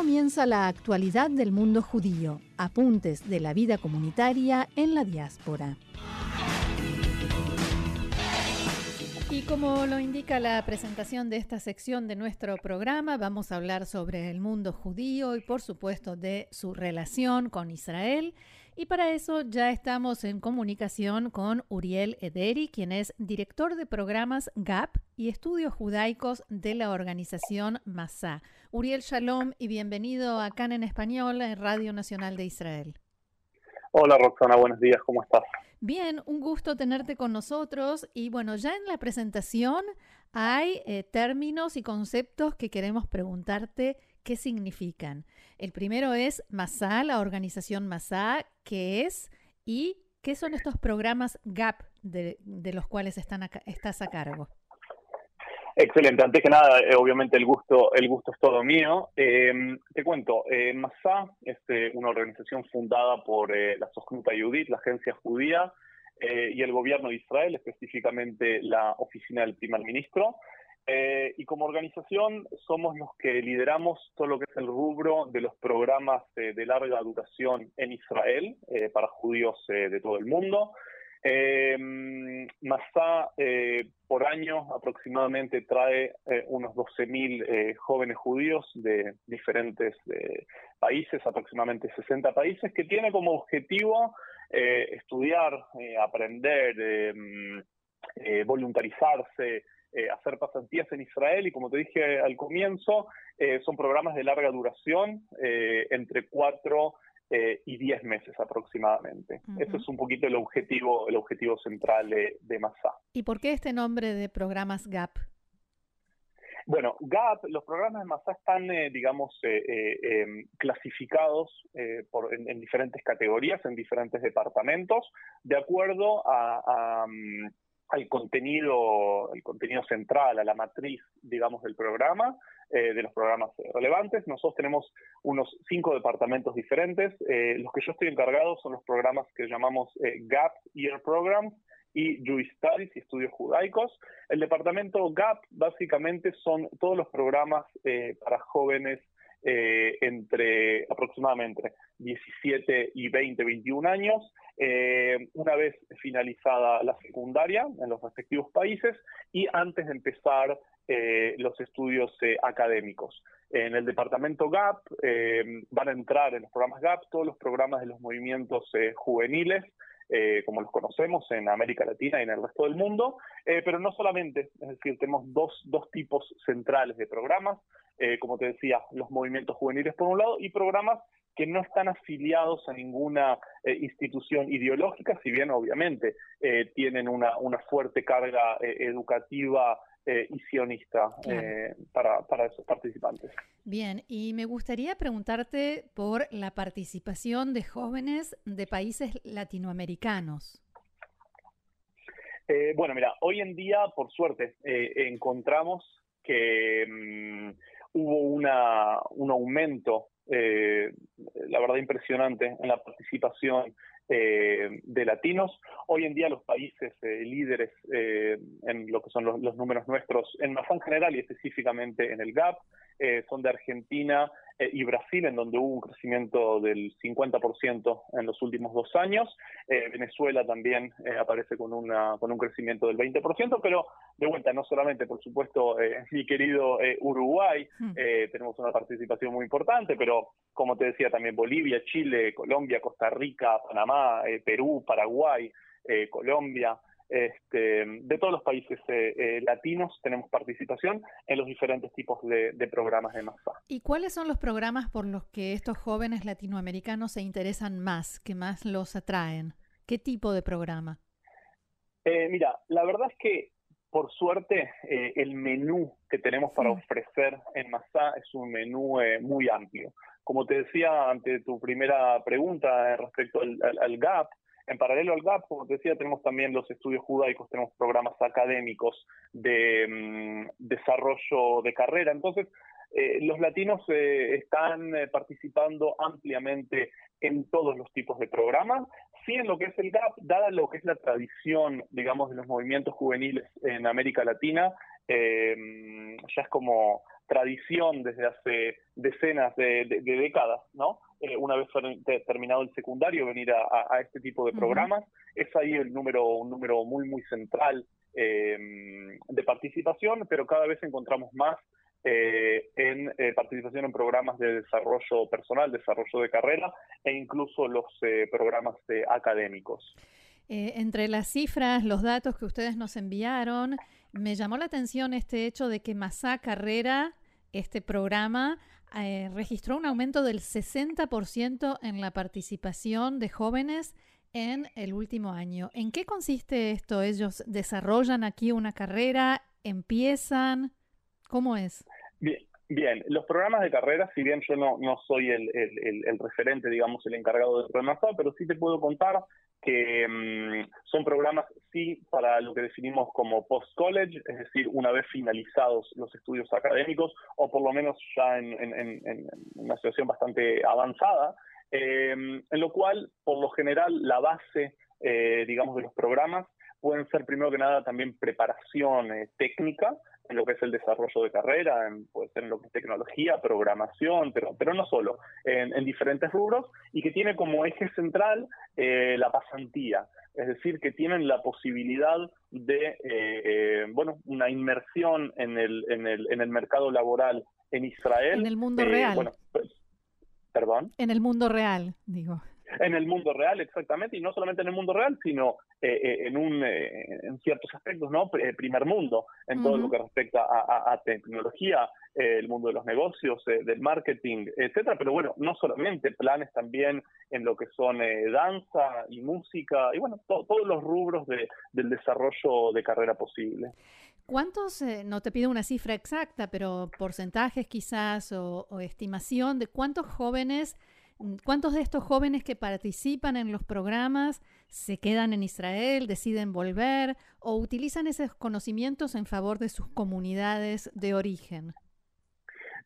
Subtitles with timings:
[0.00, 5.76] Comienza la actualidad del mundo judío, apuntes de la vida comunitaria en la diáspora.
[9.32, 13.86] Y como lo indica la presentación de esta sección de nuestro programa, vamos a hablar
[13.86, 18.34] sobre el mundo judío y por supuesto de su relación con Israel.
[18.74, 24.50] Y para eso ya estamos en comunicación con Uriel Ederi, quien es director de programas
[24.56, 28.42] GAP y estudios judaicos de la organización Masá.
[28.72, 32.98] Uriel Shalom y bienvenido a CAN en Español en Radio Nacional de Israel.
[33.92, 35.42] Hola Roxana, buenos días, ¿cómo estás?
[35.82, 39.82] Bien, un gusto tenerte con nosotros y bueno, ya en la presentación
[40.30, 45.24] hay eh, términos y conceptos que queremos preguntarte qué significan.
[45.56, 49.30] El primero es MASA, la organización MASA, qué es
[49.64, 52.36] y qué son estos programas GAP de,
[52.74, 54.50] los cuales están a, estás a cargo.
[55.82, 56.22] Excelente.
[56.22, 59.08] Antes que nada, eh, obviamente el gusto, el gusto es todo mío.
[59.16, 64.68] Eh, te cuento, eh, Masá es eh, una organización fundada por eh, la Sojnuta Yudit,
[64.68, 65.72] la agencia judía,
[66.22, 70.36] y el gobierno de Israel, específicamente la oficina del primer ministro.
[71.38, 75.54] y como organización somos los que lideramos todo lo que es el rubro de los
[75.56, 78.54] programas de larga duración en Israel
[78.92, 80.72] para judíos de todo el mundo.
[81.22, 81.76] Eh,
[82.60, 83.30] Masá
[84.10, 90.46] por año aproximadamente trae eh, unos 12.000 eh, jóvenes judíos de diferentes eh,
[90.80, 94.12] países, aproximadamente 60 países, que tiene como objetivo
[94.52, 95.52] estudiar,
[96.02, 96.74] aprender,
[98.44, 99.62] voluntarizarse,
[100.12, 103.06] hacer pasantías en Israel y como te dije al comienzo,
[103.64, 106.94] son programas de larga duración, entre cuatro
[107.32, 109.40] eh, y 10 meses aproximadamente.
[109.46, 109.62] Uh -huh.
[109.62, 112.58] Ese es un poquito el objetivo, el objetivo central de, de.
[113.12, 115.10] ¿Y por qué este nombre de programas GAP?
[116.66, 121.50] Bueno, GAP, los programas de Masá están, eh, digamos, eh, eh, clasificados
[122.10, 125.10] por, en, en, diferentes categorías, en diferentes departamentos,
[125.42, 127.50] de acuerdo um,
[127.88, 132.38] al contenido, contenido central, a la matriz, digamos, del programa,
[132.70, 134.24] de los programas relevantes.
[134.28, 134.92] Nosotros tenemos
[135.24, 137.12] unos cinco departamentos diferentes.
[137.18, 139.92] Los que yo estoy encargado son los programas que llamamos
[140.28, 141.52] GAP Year Programs
[141.94, 143.98] y Jewish Studies y estudios judaicos.
[144.28, 149.00] El departamento GAP básicamente son todos los programas eh, para jóvenes
[149.42, 157.88] eh, entre aproximadamente 17 y 20, 21 años, eh, una vez finalizada la secundaria en
[157.88, 158.94] los respectivos países
[159.32, 160.58] y antes de empezar
[160.88, 163.22] eh, los estudios eh, académicos.
[163.50, 167.80] En el departamento GAP eh, van a entrar en los programas GAP todos los programas
[167.80, 169.64] de los movimientos eh, juveniles,
[170.10, 173.78] eh, como los conocemos en América Latina y en el resto del mundo, eh, pero
[173.78, 177.58] no solamente, es decir, tenemos dos, dos tipos centrales de programas,
[177.98, 181.00] eh, como te decía, los movimientos juveniles por un lado y programas
[181.36, 187.36] que no están afiliados a ninguna eh, institución ideológica, si bien obviamente eh, tienen una,
[187.38, 189.78] una, fuerte carga eh, educativa
[190.28, 191.76] y sionista claro.
[191.92, 193.30] para, para esos participantes.
[193.64, 200.62] Bien, y me gustaría preguntarte por la participación de jóvenes de países latinoamericanos.
[202.48, 205.84] Eh, bueno, mira, hoy en día, por suerte, eh, encontramos
[206.24, 207.50] que mmm,
[207.92, 210.92] hubo una, un aumento, eh,
[211.48, 213.74] la verdad, impresionante en la participación
[214.10, 215.60] eh, de latinos.
[215.86, 220.36] Hoy en día los países eh, líderes eh, en lo que son los, números nuestros,
[220.40, 222.58] en Mazán general y específicamente en el GAP,
[223.00, 228.26] eh, son de Argentina eh, y Brasil, en donde hubo un crecimiento del 50% en
[228.26, 229.34] los últimos dos años.
[229.66, 233.86] Eh, Venezuela también aparece con, una, con un crecimiento del 20%, pero
[234.18, 235.76] de vuelta, no solamente, por supuesto,
[236.10, 237.94] mi querido Uruguay, mm.
[238.30, 243.58] tenemos una participación muy importante, pero como te decía, también Bolivia, Chile, Colombia, Costa Rica,
[243.66, 245.50] Panamá, Perú, Paraguay,
[246.10, 246.78] Colombia.
[247.10, 252.52] Este, de todos los países eh, eh, latinos tenemos participación en los diferentes tipos de,
[252.52, 253.50] de, programas de masa.
[253.66, 258.36] ¿Y cuáles son los programas por los que estos jóvenes latinoamericanos se interesan más, que
[258.36, 259.54] más los atraen?
[259.86, 261.00] ¿Qué tipo de programa?
[262.04, 263.52] Eh, mira, la verdad es que
[263.90, 269.92] por suerte, el menú que tenemos para ofrecer en Masá es un menú muy amplio.
[270.22, 274.28] Como te decía ante tu primera pregunta respecto al, GAP,
[274.70, 279.06] en paralelo al GAP, como te decía, tenemos también los estudios judaicos, tenemos programas académicos
[279.32, 282.12] de mm, desarrollo de carrera.
[282.12, 282.48] Entonces,
[282.92, 286.90] eh, los latinos están participando ampliamente
[287.20, 288.88] en todos los tipos de programas
[289.24, 292.36] sí en lo que es el GAP, dada lo que es la tradición, digamos, de
[292.36, 294.72] los movimientos juveniles en América Latina,
[295.08, 301.00] em, ya es como tradición desde hace decenas de, décadas, ¿no?
[301.20, 301.68] Eh, una vez
[302.26, 305.04] terminado el secundario, venir a, este tipo de programas.
[305.34, 307.84] Es ahí el número, un número muy, muy central
[308.14, 311.56] em, de participación, pero cada vez encontramos más
[312.02, 316.72] eh, en eh, participación en programas de desarrollo personal, desarrollo de carrera
[317.04, 318.76] e incluso los eh, programas
[319.10, 319.94] académicos.
[320.48, 323.76] entre las cifras, los datos que ustedes nos enviaron,
[324.12, 327.12] me llamó la atención este hecho de que Masá Carrera,
[327.52, 328.58] este programa,
[329.34, 333.94] registró un aumento del 60% en la participación de jóvenes
[334.32, 335.70] en el último año.
[335.74, 337.02] ¿En qué consiste esto?
[337.02, 339.42] ¿Ellos desarrollan aquí una carrera?
[339.64, 340.72] ¿Empiezan?
[341.28, 341.84] ¿Cómo es?
[342.20, 342.38] Bien,
[342.68, 345.50] bien, los programas de carrera, si bien yo no, soy el,
[346.18, 349.24] referente, digamos, el encargado de programas, pero sí te puedo contar
[349.62, 355.06] que mm, son programas, sí, para lo que definimos como post-college, es decir, una vez
[355.12, 361.34] finalizados los estudios académicos, o por lo menos ya en, una situación bastante avanzada,
[361.70, 366.46] em, en lo cual, por lo general, la base, eh, digamos, de los programas
[366.80, 369.94] pueden ser, primero que nada, también preparación técnica,
[370.30, 373.40] en lo que es el desarrollo de carrera, puede ser en lo que es tecnología,
[373.40, 379.16] programación, pero, pero no solo, en, diferentes rubros, y que tiene como eje central eh,
[379.18, 382.18] la pasantía, es decir, que tienen la posibilidad
[382.50, 387.84] de, eh, eh, bueno, una inmersión en el, en, el, en el mercado laboral en
[387.84, 388.40] Israel.
[388.40, 389.32] En el mundo real.
[389.52, 389.68] Pues,
[390.52, 390.92] perdón.
[390.98, 392.40] En el mundo real, digo
[392.78, 396.26] en el mundo real, exactamente, y no solamente en el mundo real, sino eh, eh,
[396.26, 398.30] en, un, eh, en ciertos aspectos, ¿no?
[398.56, 403.80] Primer mundo, en todo lo que respecta a, tecnología, el mundo de los negocios, del
[403.80, 407.98] marketing, etcétera, pero bueno, no solamente, planes también en lo que son
[408.32, 413.72] danza y música, y bueno, todos los rubros de, del desarrollo de carrera posible.
[414.26, 420.76] ¿Cuántos, no te pido una cifra exacta, pero porcentajes quizás o estimación de cuántos jóvenes
[421.44, 427.14] ¿Cuántos de estos jóvenes que participan en los programas se quedan en Israel, deciden volver
[427.40, 431.74] o utilizan esos conocimientos en favor de sus comunidades de origen?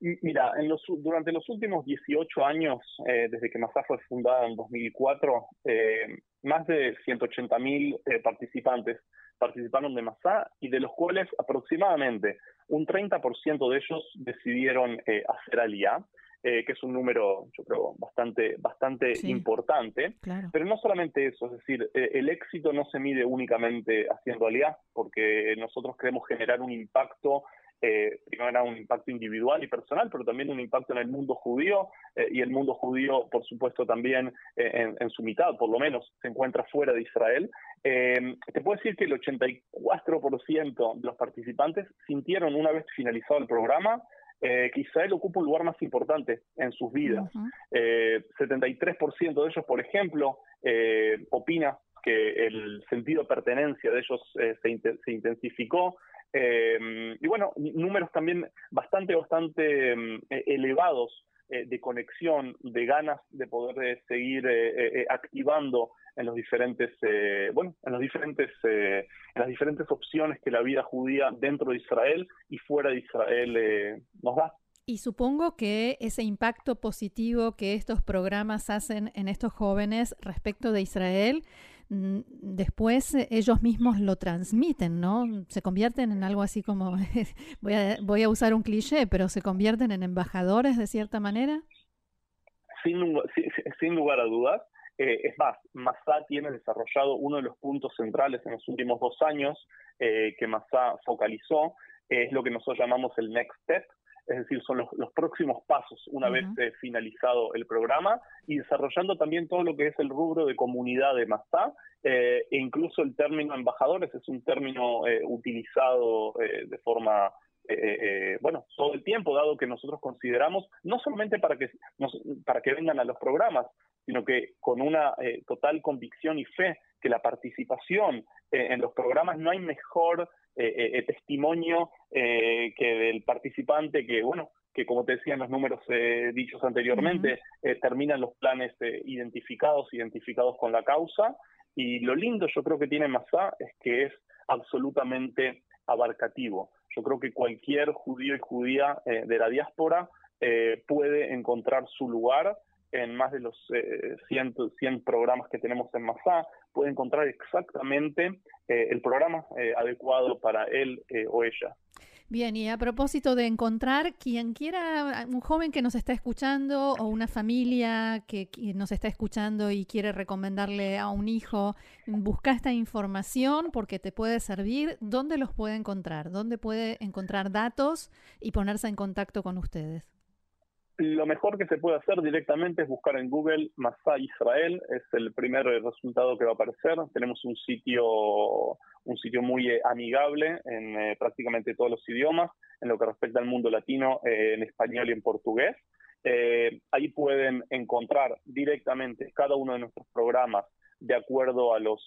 [0.00, 0.50] Mira,
[0.98, 6.66] durante los últimos 18 años, eh, desde que Masá fue fundada en 2004, eh, más
[6.66, 8.98] de 180.000 eh, participantes
[9.38, 14.98] participaron de Masá y de los cuales aproximadamente un 30% de ellos decidieron
[15.28, 16.04] hacer aliyah
[16.46, 20.16] eh, que es un número, yo creo, bastante, bastante importante.
[20.52, 24.84] Pero no solamente eso, es decir, eh, el éxito no se mide únicamente haciendo alianzas,
[24.92, 27.44] porque nosotros queremos generar un impacto
[27.80, 31.88] eh, primero un impacto individual y personal, pero también un impacto en el mundo judío,
[32.30, 36.64] y el mundo judío, por supuesto, también en, su mitad, por lo menos, se encuentra
[36.64, 37.50] fuera de Israel.
[37.82, 44.02] te puedo decir que el 84% de los participantes sintieron una vez finalizado el programa
[44.46, 47.32] eh, que Israel ocupa un lugar más importante en sus vidas.
[47.72, 54.20] 73% eh, de ellos, por ejemplo, eh, opina que el sentido de pertenencia de ellos
[54.60, 55.96] se, intensificó.
[56.34, 60.20] y bueno, números también bastante, bastante mm,
[61.48, 64.46] elevados de conexión, de ganas de poder seguir
[65.08, 70.50] activando en los diferentes, eh, bueno, en los diferentes, eh, en las diferentes opciones que
[70.50, 74.54] la vida judía dentro de Israel y fuera de Israel eh, nos da.
[74.86, 80.82] Y supongo que ese impacto positivo que estos programas hacen en estos jóvenes respecto de
[80.82, 81.42] Israel,
[81.88, 85.26] después ellos mismos lo transmiten, ¿no?
[85.48, 86.96] Se convierten en algo así como,
[88.02, 91.60] voy a, usar un cliché, pero se convierten en embajadores de cierta manera.
[92.82, 94.62] Sin, lugar a dudas.
[94.96, 99.16] Eh, es más, Masá tiene desarrollado uno de los puntos centrales en los últimos dos
[99.22, 99.58] años
[99.98, 101.74] eh, que Masá focalizó,
[102.08, 103.84] es lo que nosotros llamamos el next step,
[104.26, 109.48] es decir, son los, próximos pasos una vez eh, finalizado el programa y desarrollando también
[109.48, 114.14] todo lo que es el rubro de comunidad de Masá e incluso el término embajadores
[114.14, 117.32] es un término utilizado de forma
[118.42, 121.70] bueno, todo el tiempo, dado que nosotros consideramos, no solamente para que,
[122.44, 123.66] para que vengan a los programas,
[124.04, 128.92] sino que con una eh, total convicción y fe que la participación eh, en los
[128.92, 135.40] programas no hay mejor testimonio que del participante que, bueno, que como te decía en
[135.40, 135.80] los números
[136.34, 137.40] dichos anteriormente,
[137.80, 141.36] terminan los planes identificados, identificados con la causa.
[141.76, 144.12] Y lo lindo yo creo que tiene Masá es que es
[144.48, 146.70] absolutamente abarcativo.
[146.96, 150.08] Yo creo que cualquier judío y judía de la diáspora
[150.86, 152.56] puede encontrar su lugar
[152.94, 153.56] en más de los
[154.28, 159.74] 100, eh, 100, programas que tenemos en Masá, puede encontrar exactamente eh, el programa eh,
[159.76, 161.76] adecuado para él o ella.
[162.28, 167.06] Bien, y a propósito de encontrar, quien quiera, un joven que nos está escuchando o
[167.06, 173.70] una familia que, nos está escuchando y quiere recomendarle a un hijo, busca esta información
[173.72, 174.96] porque te puede servir.
[175.00, 176.30] ¿Dónde los puede encontrar?
[176.30, 178.10] ¿Dónde puede encontrar datos
[178.40, 180.13] y ponerse en contacto con ustedes?
[180.98, 185.32] Lo mejor que se puede hacer directamente es buscar en Google Masá Israel, es el
[185.32, 186.96] primer resultado que va a aparecer.
[187.12, 192.90] Tenemos un sitio, un sitio muy eh, amigable en eh, prácticamente todos los idiomas, en
[192.90, 195.76] lo que respecta al mundo latino, eh, en español y en portugués.
[196.92, 200.64] ahí pueden encontrar directamente cada uno de nuestros programas
[201.06, 202.02] de acuerdo a los,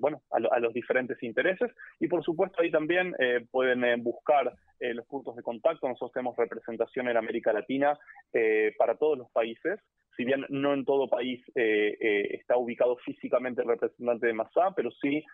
[0.00, 1.70] bueno, a, los diferentes intereses.
[2.00, 3.14] Y por supuesto ahí también
[3.50, 5.88] pueden buscar eh, los puntos de contacto.
[5.88, 7.98] Nosotros tenemos representación en América Latina
[8.32, 9.80] eh, para todos los países.
[10.16, 14.90] Si bien no en todo país eh, está ubicado físicamente el representante de Masá, pero
[14.90, 15.24] sí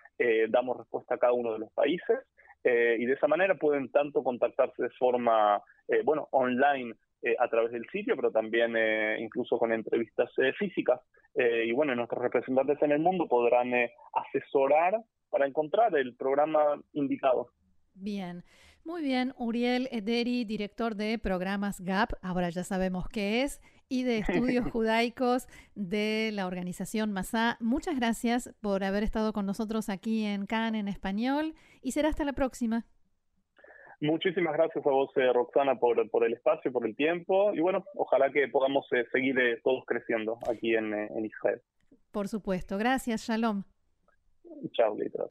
[0.48, 2.18] damos respuesta a cada uno de los países.
[2.64, 5.62] y de esa manera pueden tanto contactarse de forma,
[6.04, 6.94] bueno, online
[7.38, 8.76] a través del sitio, pero también
[9.18, 11.00] incluso con entrevistas físicas.
[11.34, 13.72] y bueno, nuestros representantes en el mundo podrán
[14.12, 17.48] asesorar para encontrar el programa indicado.
[17.94, 18.44] Bien.
[18.84, 24.18] Muy bien, Uriel Ederi, director de programas GAP, ahora ya sabemos qué es, y de
[24.18, 27.56] estudios judaicos de la organización Masá.
[27.60, 32.24] Muchas gracias por haber estado con nosotros aquí en CAN en español y será hasta
[32.24, 32.84] la próxima.
[34.00, 38.30] Muchísimas gracias a vos, eh, Roxana, por, el espacio, por el tiempo y bueno, ojalá
[38.30, 41.60] que podamos eh, seguir eh, todos creciendo aquí en, en Israel.
[42.10, 43.64] Por supuesto, gracias, Shalom.
[44.72, 45.24] Chao, Litra.